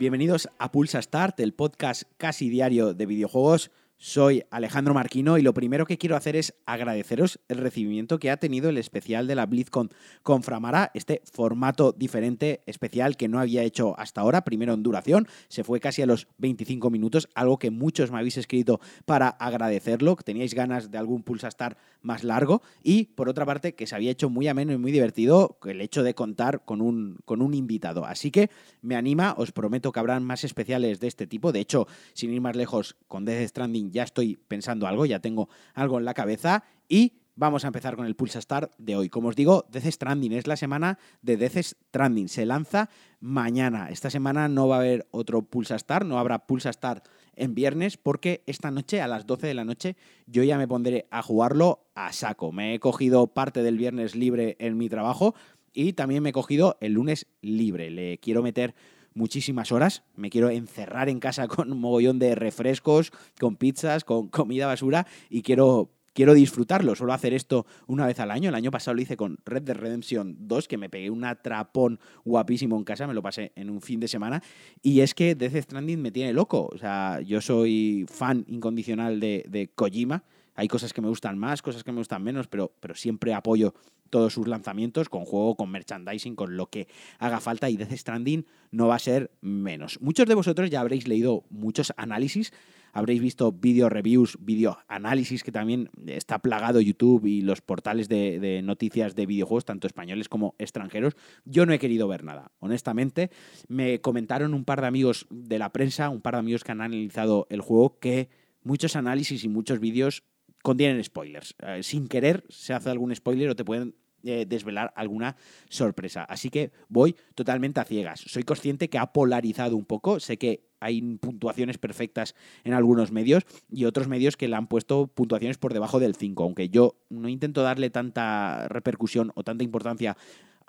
[0.00, 3.70] Bienvenidos a Pulsa Start, el podcast casi diario de videojuegos.
[4.02, 8.38] Soy Alejandro Marquino y lo primero que quiero hacer es agradeceros el recibimiento que ha
[8.38, 9.90] tenido el especial de la BlizzCon
[10.22, 15.28] con Framara, este formato diferente, especial que no había hecho hasta ahora, primero en duración,
[15.48, 20.16] se fue casi a los 25 minutos, algo que muchos me habéis escrito para agradecerlo,
[20.16, 23.96] que teníais ganas de algún Pulsa Start más largo y por otra parte que se
[23.96, 27.52] había hecho muy ameno y muy divertido el hecho de contar con un, con un
[27.52, 28.06] invitado.
[28.06, 28.48] Así que
[28.80, 32.40] me anima, os prometo que habrán más especiales de este tipo, de hecho, sin ir
[32.40, 36.64] más lejos, con Death Stranding ya estoy pensando algo, ya tengo algo en la cabeza
[36.88, 39.08] y vamos a empezar con el Pulsa Start de hoy.
[39.08, 42.28] Como os digo, Death Stranding es la semana de Death Stranding.
[42.28, 43.88] Se lanza mañana.
[43.88, 47.96] Esta semana no va a haber otro Pulsa Start, no habrá Pulsa Start en viernes
[47.96, 51.88] porque esta noche a las 12 de la noche yo ya me pondré a jugarlo
[51.94, 52.52] a saco.
[52.52, 55.34] Me he cogido parte del viernes libre en mi trabajo
[55.72, 57.90] y también me he cogido el lunes libre.
[57.90, 58.74] Le quiero meter
[59.20, 60.02] muchísimas horas.
[60.16, 65.06] Me quiero encerrar en casa con un mogollón de refrescos, con pizzas, con comida basura
[65.28, 66.94] y quiero quiero disfrutarlo.
[66.96, 68.48] Suelo hacer esto una vez al año.
[68.48, 72.00] El año pasado lo hice con Red Dead Redemption 2, que me pegué un atrapón
[72.24, 74.42] guapísimo en casa, me lo pasé en un fin de semana.
[74.82, 76.68] Y es que Death Stranding me tiene loco.
[76.72, 80.24] O sea, yo soy fan incondicional de, de Kojima.
[80.60, 83.72] Hay cosas que me gustan más, cosas que me gustan menos, pero, pero siempre apoyo
[84.10, 86.86] todos sus lanzamientos con juego, con merchandising, con lo que
[87.18, 89.98] haga falta y Death Stranding no va a ser menos.
[90.02, 92.52] Muchos de vosotros ya habréis leído muchos análisis,
[92.92, 98.38] habréis visto video reviews, video análisis que también está plagado YouTube y los portales de,
[98.38, 101.16] de, noticias de videojuegos, tanto españoles como extranjeros.
[101.46, 103.30] Yo no he querido ver nada, honestamente.
[103.66, 106.82] Me comentaron un par de amigos de la prensa, un par de amigos que han
[106.82, 108.28] analizado el juego, que
[108.62, 110.22] muchos análisis y muchos vídeos
[110.62, 111.54] contienen spoilers.
[111.60, 115.36] Eh, sin querer se hace algún spoiler o te pueden eh, desvelar alguna
[115.70, 116.24] sorpresa.
[116.24, 118.20] Así que voy totalmente a ciegas.
[118.20, 120.20] Soy consciente que ha polarizado un poco.
[120.20, 125.06] Sé que hay puntuaciones perfectas en algunos medios y otros medios que le han puesto
[125.06, 130.16] puntuaciones por debajo del 5, aunque yo no intento darle tanta repercusión o tanta importancia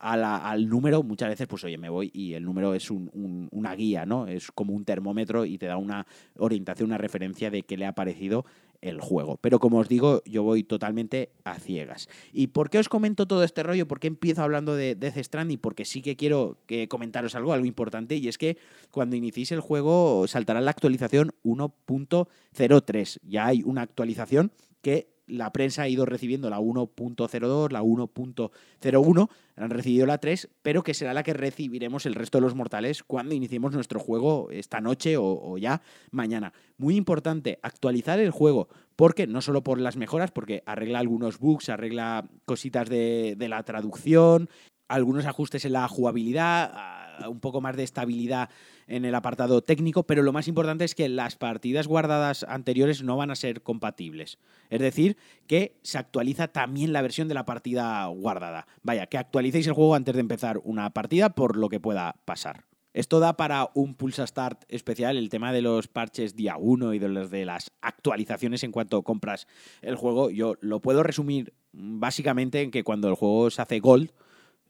[0.02, 4.28] al número, muchas veces, pues oye, me voy y el número es una guía, ¿no?
[4.28, 6.08] Es como un termómetro y te da una
[6.38, 8.46] orientación, una referencia de qué le ha parecido
[8.82, 9.38] el juego.
[9.38, 12.10] Pero como os digo, yo voy totalmente a ciegas.
[12.34, 13.88] ¿Y por qué os comento todo este rollo?
[13.88, 15.60] ¿Por qué empiezo hablando de Death Stranding?
[15.60, 18.58] Porque sí que quiero que comentaros algo, algo importante, y es que
[18.90, 23.20] cuando iniciéis el juego saltará la actualización 1.03.
[23.22, 24.52] Ya hay una actualización
[24.82, 30.84] que la prensa ha ido recibiendo la 1.02, la 1.01, han recibido la 3, pero
[30.84, 34.82] que será la que recibiremos el resto de los mortales cuando iniciemos nuestro juego esta
[34.82, 35.82] noche o, ya
[36.12, 36.54] mañana.
[36.78, 41.70] Muy importante, actualizar el juego, porque no solo por las mejoras, porque arregla algunos bugs,
[41.70, 44.50] arregla cositas de, de la traducción,
[44.88, 48.50] algunos ajustes en la jugabilidad, un poco más de estabilidad
[48.88, 53.18] en el apartado técnico, pero lo más importante es que las partidas guardadas anteriores no
[53.18, 54.38] van a ser compatibles.
[54.70, 55.18] Es decir,
[55.48, 58.68] que se actualiza también la versión de la partida guardada.
[58.84, 62.66] Vaya, que actualicéis el juego antes de empezar una partida por lo que pueda pasar.
[62.94, 67.00] Esto da para un Pulsa Start especial, el tema de los parches día 1 y
[67.00, 69.48] de, los de las actualizaciones en cuanto compras
[69.82, 70.30] el juego.
[70.30, 74.12] Yo lo puedo resumir básicamente en que cuando el juego se hace Gold,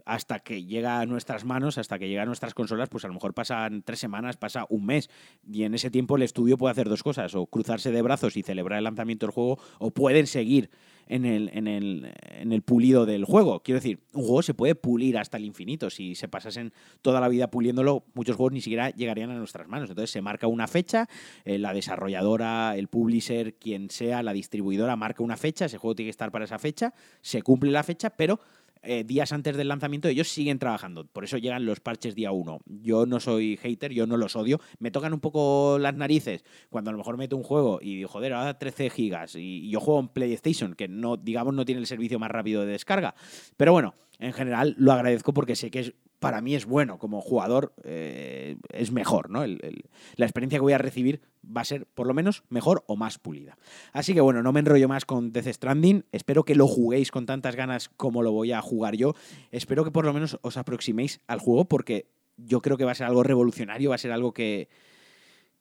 [0.06, 3.13] hasta que llega a nuestras manos, hasta que llega a nuestras consolas, pues a lo
[3.13, 5.09] mejor pasan tres semanas, pasa un mes.
[5.50, 8.44] Y en ese tiempo el estudio puede hacer dos cosas, o cruzarse de brazos y
[8.44, 10.69] celebrar el lanzamiento del juego, o pueden seguir
[11.07, 13.61] en el, en el, en el pulido del juego.
[13.61, 15.90] Quiero decir, un juego se puede pulir hasta el infinito.
[15.90, 19.90] Si se pasasen toda la vida puliéndolo, muchos juegos ni siquiera llegarían a nuestras manos.
[19.90, 21.09] Entonces se marca una fecha,
[21.44, 26.07] eh, la desarrolladora, el publisher, quien sea, la distribuidora marca una fecha, ese juego tiene
[26.07, 28.40] que estar para esa fecha, se cumple la fecha, pero
[28.84, 31.06] eh, días antes del lanzamiento ellos siguen trabajando.
[31.06, 32.62] Por eso llegan los parches día 1.
[32.66, 34.59] Yo no soy hater, yo no los odio.
[34.80, 38.34] Me tocan un poco las narices cuando a lo mejor meto un juego y joder,
[38.34, 42.20] ahora 13 gigas y, yo juego en PlayStation, que no, digamos, no tiene el servicio
[42.20, 43.16] más rápido de descarga.
[43.58, 47.20] Pero bueno, en general lo agradezco porque sé que es para mí es bueno como
[47.20, 49.44] jugador, eh, es mejor, ¿no?
[49.44, 53.18] la experiencia que voy a recibir va a ser por lo menos mejor o más
[53.18, 53.58] pulida.
[53.91, 57.26] Así que bueno, no me enrollo más con Death Stranding, espero que lo juguéis con
[57.26, 59.16] tantas ganas como lo voy a jugar yo,
[59.50, 62.06] espero que por lo menos os aproximéis al juego porque
[62.38, 64.70] yo creo que va a ser algo revolucionario, va a ser algo que,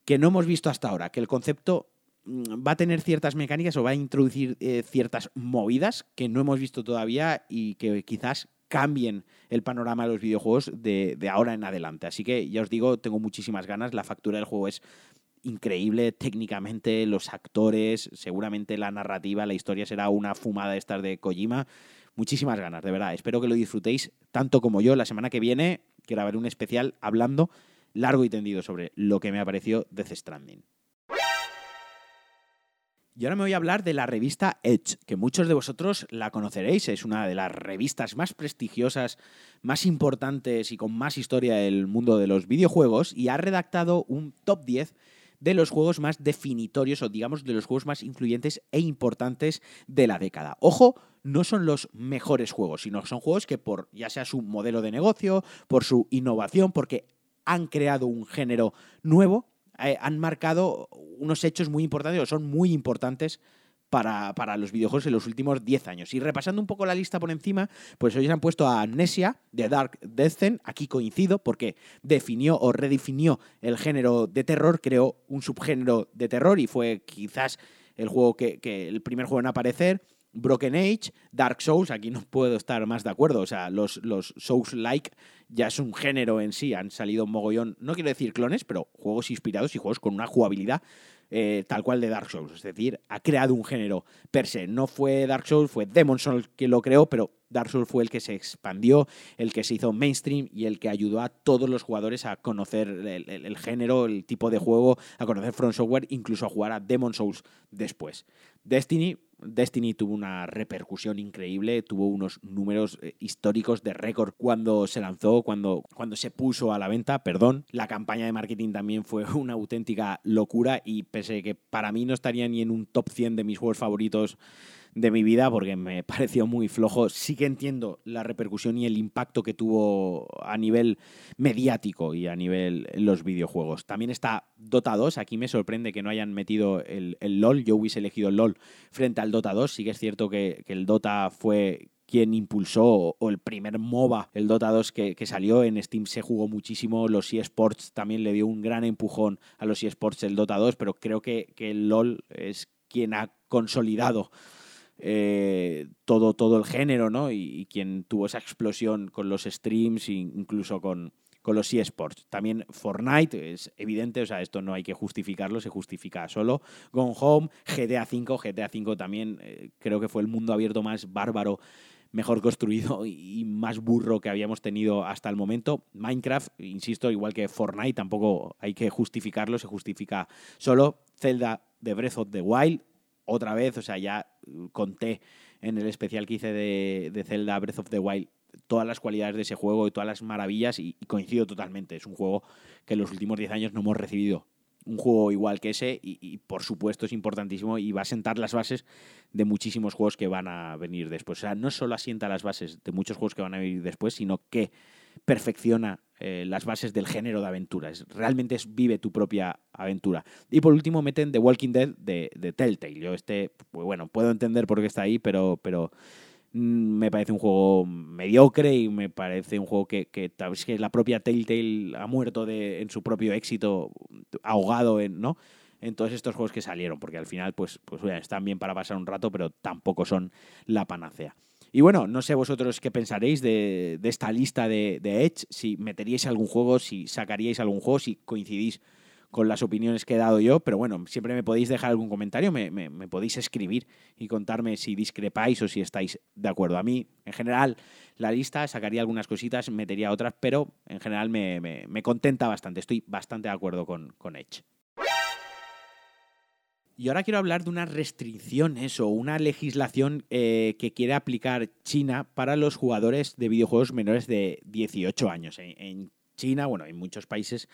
[0.04, 1.88] que no hemos visto hasta ahora, que el concepto
[2.24, 6.42] mm, va a tener ciertas mecánicas o va a introducir eh, ciertas movidas que no
[6.42, 11.64] hemos visto todavía y que quizás cambien el panorama de los videojuegos de, ahora en
[11.64, 12.06] adelante.
[12.06, 13.92] Así que ya os digo, tengo muchísimas ganas.
[13.92, 14.80] La factura del juego es
[15.42, 21.66] increíble técnicamente, los actores, seguramente la narrativa, la historia será una fumada estas de Kojima.
[22.14, 23.12] Muchísimas ganas, de verdad.
[23.12, 24.94] Espero que lo disfrutéis tanto como yo.
[24.94, 27.50] La semana que viene grabaré un especial hablando
[27.92, 30.62] largo y tendido sobre lo que me ha parecido Death Stranding.
[33.16, 36.30] Y ahora me voy a hablar de la revista Edge, que muchos de vosotros la
[36.30, 36.88] conoceréis.
[36.88, 39.18] Es una de las revistas más prestigiosas,
[39.62, 44.32] más importantes y con más historia del mundo de los videojuegos y ha redactado un
[44.44, 44.94] top 10
[45.40, 50.06] de los juegos más definitorios o digamos de los juegos más influyentes e importantes de
[50.06, 50.56] la década.
[50.60, 54.82] Ojo, no son los mejores juegos, sino son juegos que por ya sea su modelo
[54.82, 57.06] de negocio, por su innovación, porque
[57.44, 58.72] han creado un género
[59.02, 59.49] nuevo,
[59.82, 60.88] eh, han marcado
[61.18, 63.40] unos hechos muy importantes o son muy importantes
[63.90, 66.14] para, los videojuegos en los últimos 10 años.
[66.14, 67.68] Y repasando un poco la lista por encima,
[67.98, 70.60] pues hoy han puesto a Amnesia de Dark Descent.
[70.64, 76.60] Aquí coincido porque definió o redefinió el género de terror, creó un subgénero de terror
[76.60, 77.58] y fue quizás
[77.96, 80.00] el juego que el primer juego en aparecer.
[80.32, 83.40] Broken Age, Dark Souls, aquí no puedo estar más de acuerdo.
[83.40, 85.10] O sea, los, los Souls-like
[85.48, 86.74] ya es un género en sí.
[86.74, 90.26] Han salido un mogollón, no quiero decir clones, pero juegos inspirados y juegos con una
[90.26, 90.82] jugabilidad
[91.32, 92.52] eh, tal cual de Dark Souls.
[92.52, 94.66] Es decir, ha creado un género per se.
[94.66, 98.10] No fue Dark Souls, fue Demon Souls quien lo creó, pero Dark Souls fue el
[98.10, 99.06] que se expandió,
[99.36, 102.88] el que se hizo mainstream y el que ayudó a todos los jugadores a conocer
[102.88, 107.14] el, género, el tipo de juego, a conocer Front Software, incluso a jugar a Demon
[107.14, 108.26] Souls después.
[108.64, 115.00] Destiny Destiny tuvo una repercusión increíble, tuvo unos números eh, históricos de récord cuando se
[115.00, 117.64] lanzó, cuando, cuando se puso a la venta, perdón.
[117.70, 122.14] La campaña de marketing también fue una auténtica locura y pese que para mí no
[122.14, 124.38] estaría ni en un top 100 de mis juegos favoritos
[124.94, 127.08] de mi vida porque me pareció muy flojo.
[127.08, 130.98] Sí que entiendo la repercusión y el impacto que tuvo a nivel
[131.36, 133.86] mediático y a nivel los videojuegos.
[133.86, 135.18] También está Dota 2.
[135.18, 137.64] Aquí me sorprende que no hayan metido el, LOL.
[137.64, 138.56] Yo hubiese elegido el LOL
[138.90, 139.70] frente al Dota 2.
[139.70, 144.48] Sí que es cierto que, el Dota fue quien impulsó o el primer MOBA, el
[144.48, 148.62] Dota 2 que, salió en Steam se jugó muchísimo, los eSports también le dio un
[148.62, 152.68] gran empujón a los eSports el Dota 2, pero creo que, que el LOL es
[152.88, 154.32] quien ha consolidado
[155.02, 157.30] eh, todo, todo el género, ¿no?
[157.30, 161.12] Y, quien tuvo esa explosión con los streams incluso con,
[161.42, 162.26] con los eSports.
[162.28, 166.62] También Fortnite, es evidente, o sea, esto no hay que justificarlo, se justifica solo.
[166.92, 171.12] Gone Home, GTA V, GTA V también eh, creo que fue el mundo abierto más
[171.12, 171.60] bárbaro,
[172.12, 175.84] mejor construido y más burro que habíamos tenido hasta el momento.
[175.92, 180.98] Minecraft, insisto, igual que Fortnite, tampoco hay que justificarlo, se justifica solo.
[181.16, 182.82] Zelda de Breath of the Wild,
[183.30, 184.26] otra vez, o sea, ya
[184.72, 185.20] conté
[185.60, 188.28] en el especial que hice de, de, Zelda Breath of the Wild
[188.66, 191.96] todas las cualidades de ese juego y todas las maravillas y, coincido totalmente.
[191.96, 192.42] Es un juego
[192.84, 194.46] que en los últimos 10 años no hemos recibido
[194.84, 198.54] un juego igual que ese y, por supuesto es importantísimo y va a sentar las
[198.54, 198.84] bases
[199.32, 201.38] de muchísimos juegos que van a venir después.
[201.38, 204.14] O sea, no solo asienta las bases de muchos juegos que van a venir después,
[204.14, 204.70] sino que
[205.24, 208.06] perfecciona eh, las bases del género de aventuras.
[208.08, 210.24] realmente es, vive tu propia aventura.
[210.50, 213.00] Y por último meten The Walking Dead de, de Telltale.
[213.00, 215.90] Yo este, pues bueno, puedo entender por qué está ahí, pero, pero
[216.52, 220.32] me parece un juego mediocre y me parece un juego que, que,
[220.66, 223.90] que la propia Telltale ha muerto de, en su propio éxito,
[224.42, 225.36] ahogado en, ¿no?
[225.80, 228.96] en todos estos juegos que salieron, porque al final pues, pues están bien para pasar
[228.96, 230.32] un rato, pero tampoco son
[230.66, 231.34] la panacea.
[231.72, 236.46] Y bueno, no sé vosotros qué pensaréis de, esta lista de, Edge, si meteríais algún
[236.46, 238.80] juego, si sacaríais algún juego, si coincidís
[239.30, 242.50] con las opiniones que he dado yo, pero bueno, siempre me podéis dejar algún comentario,
[242.50, 246.78] me, podéis escribir y contarme si discrepáis o si estáis de acuerdo.
[246.78, 247.76] A mí, en general,
[248.16, 253.48] la lista sacaría algunas cositas, metería otras, pero en general me, contenta bastante, estoy bastante
[253.48, 254.64] de acuerdo con, con Edge.
[257.00, 262.28] Y ahora quiero hablar de unas restricciones o una legislación eh, que quiere aplicar China
[262.34, 265.58] para los jugadores de videojuegos menores de 18 años.
[265.58, 266.10] En,
[266.40, 267.68] China, bueno, en muchos países,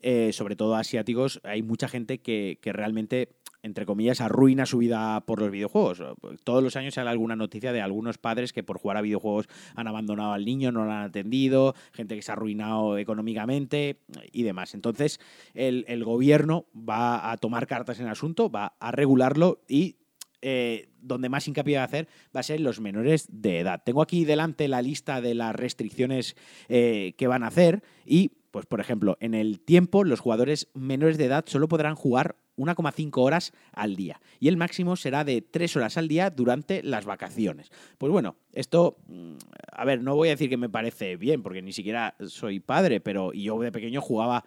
[0.00, 5.20] eh, sobre todo asiáticos, hay mucha gente que, que realmente entre comillas, arruina su vida
[5.26, 6.02] por los videojuegos.
[6.44, 9.86] Todos los años sale alguna noticia de algunos padres que por jugar a videojuegos han
[9.86, 14.00] abandonado al niño, no lo han atendido, gente que se ha arruinado económicamente
[14.32, 14.74] y demás.
[14.74, 15.20] Entonces,
[15.54, 19.96] el, gobierno va a tomar cartas en el asunto, va a regularlo y
[20.42, 23.82] eh, donde más hincapié va a hacer va a ser los menores de edad.
[23.84, 26.36] Tengo aquí delante la lista de las restricciones
[26.68, 31.18] eh, que van a hacer y, pues, por ejemplo, en el tiempo los jugadores menores
[31.18, 34.20] de edad solo podrán jugar 1,5 horas al día.
[34.38, 37.70] Y el máximo será de 3 horas al día durante las vacaciones.
[37.98, 39.34] Pues bueno, esto, mm,
[39.72, 43.00] a ver, no voy a decir que me parece bien, porque ni siquiera soy padre,
[43.00, 44.44] pero yo de pequeño jugaba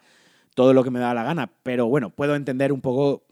[0.54, 1.52] todo lo que me daba la gana.
[1.62, 3.24] Pero bueno, puedo entender un poco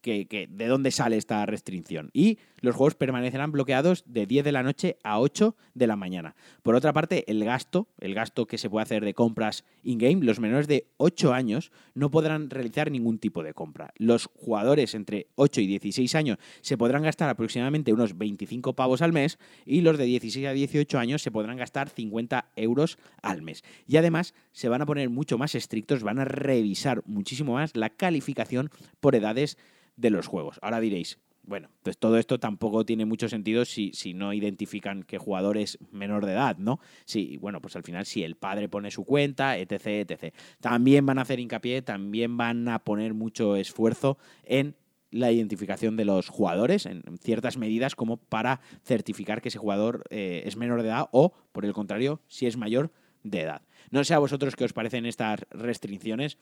[0.00, 2.10] que, de dónde sale esta restricción.
[2.12, 6.34] Y los juegos permanecerán bloqueados de 10 de la noche a 8 de la mañana.
[6.62, 10.40] Por otra parte, el gasto, el gasto que se puede hacer de compras in-game, los
[10.40, 13.92] menores de 8 años no podrán realizar ningún tipo de compra.
[13.96, 19.12] Los jugadores entre 8 y 16 años se podrán gastar aproximadamente unos 25 pavos al
[19.12, 23.62] mes y los de 16 a 18 años se podrán gastar 50 euros al mes.
[23.86, 27.90] Y además se van a poner mucho más estrictos, van a revisar muchísimo más la
[27.90, 29.56] calificación por edades
[29.98, 30.58] de los juegos.
[30.62, 35.18] Ahora diréis, bueno, pues todo esto tampoco tiene mucho sentido si, si, no identifican que
[35.18, 36.78] jugador es menor de edad, ¿no?
[37.04, 40.34] Sí, bueno, pues al final si el padre pone su cuenta, etc, etc.
[40.60, 44.76] También van a hacer hincapié, también van a poner mucho esfuerzo en
[45.10, 50.42] la identificación de los jugadores en ciertas medidas como para certificar que ese jugador eh,
[50.44, 53.62] es menor de edad o, por el contrario, si es mayor de edad.
[53.90, 56.38] No sé a vosotros qué os parecen estas restricciones.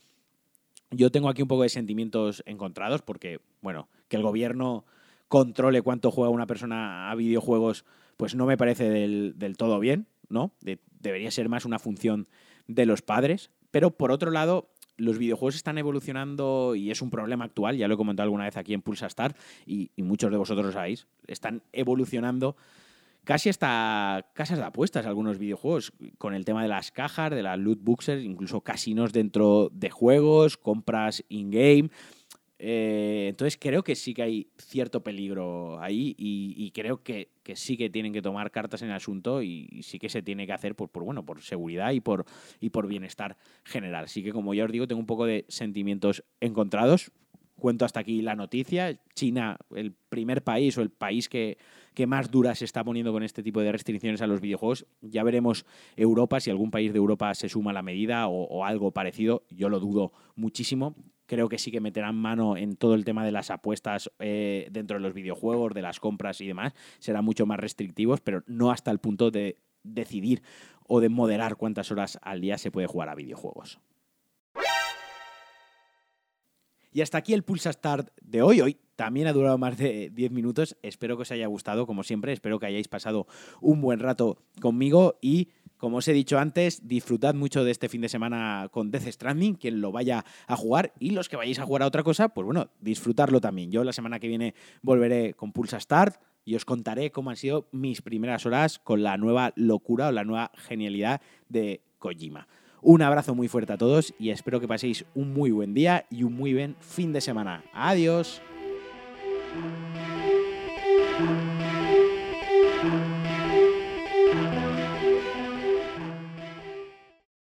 [0.91, 4.85] Yo tengo aquí un poco de sentimientos encontrados porque, bueno, que el gobierno
[5.29, 7.85] controle cuánto juega una persona a videojuegos,
[8.17, 10.53] pues no me parece del, todo bien, ¿no?
[11.01, 12.29] debería ser más una función
[12.69, 13.51] de los padres.
[13.71, 17.95] Pero por otro lado, los videojuegos están evolucionando y es un problema actual, ya lo
[17.95, 19.35] he comentado alguna vez aquí en Pulsa Star
[19.67, 22.57] y, y muchos de vosotros lo sabéis, están evolucionando
[23.27, 27.59] casi hasta casas de apuestas algunos videojuegos, con el tema de las cajas, de las
[27.59, 31.91] loot boxes, incluso casinos dentro de juegos, compras in-game.
[32.59, 37.91] Eh, entonces creo que sí que hay cierto peligro ahí y, creo que, sí que
[37.91, 40.89] tienen que tomar cartas en el asunto y, sí que se tiene que hacer por,
[40.89, 42.25] por, bueno, por seguridad y por,
[42.61, 44.05] y por bienestar general.
[44.05, 47.11] Así que como ya os digo, tengo un poco de sentimientos encontrados.
[47.59, 48.99] Cuento hasta aquí la noticia.
[49.15, 51.57] China, el primer país o el país que,
[52.07, 54.87] más dura se está poniendo con este tipo de restricciones a los videojuegos.
[55.01, 55.65] Ya veremos
[55.97, 59.45] Europa, si algún país de Europa se suma a la medida o, algo parecido.
[59.51, 60.95] Yo lo dudo muchísimo
[61.29, 64.97] creo que sí que meterán mano en todo el tema de las apuestas eh, dentro
[64.97, 66.73] de los videojuegos, de las compras y demás.
[67.01, 70.43] Serán mucho más restrictivos, pero no hasta el punto de decidir
[70.87, 73.81] o de moderar cuántas horas al día se puede jugar a videojuegos.
[76.97, 78.63] Y hasta aquí el Pulsa Start de hoy.
[78.63, 80.79] Hoy también ha durado más de 10 minutos.
[80.81, 82.33] Espero que os haya gustado, como siempre.
[82.33, 83.27] Espero que hayáis pasado
[83.61, 88.01] un buen rato conmigo y como os he dicho antes, disfrutad mucho de este fin
[88.01, 91.67] de semana con Death Stranding, quien lo vaya a jugar, y los que vayáis a
[91.67, 93.71] jugar a otra cosa, pues bueno, disfrutarlo también.
[93.71, 97.69] Yo la semana que viene volveré con Pulsa Start y os contaré cómo han sido
[97.73, 102.49] mis primeras horas con la nueva locura o la nueva genialidad de Kojima.
[102.83, 106.23] Un abrazo muy fuerte a todos y espero que paséis un muy buen día y
[106.23, 107.65] un muy buen fin de semana.
[107.73, 108.41] Adiós.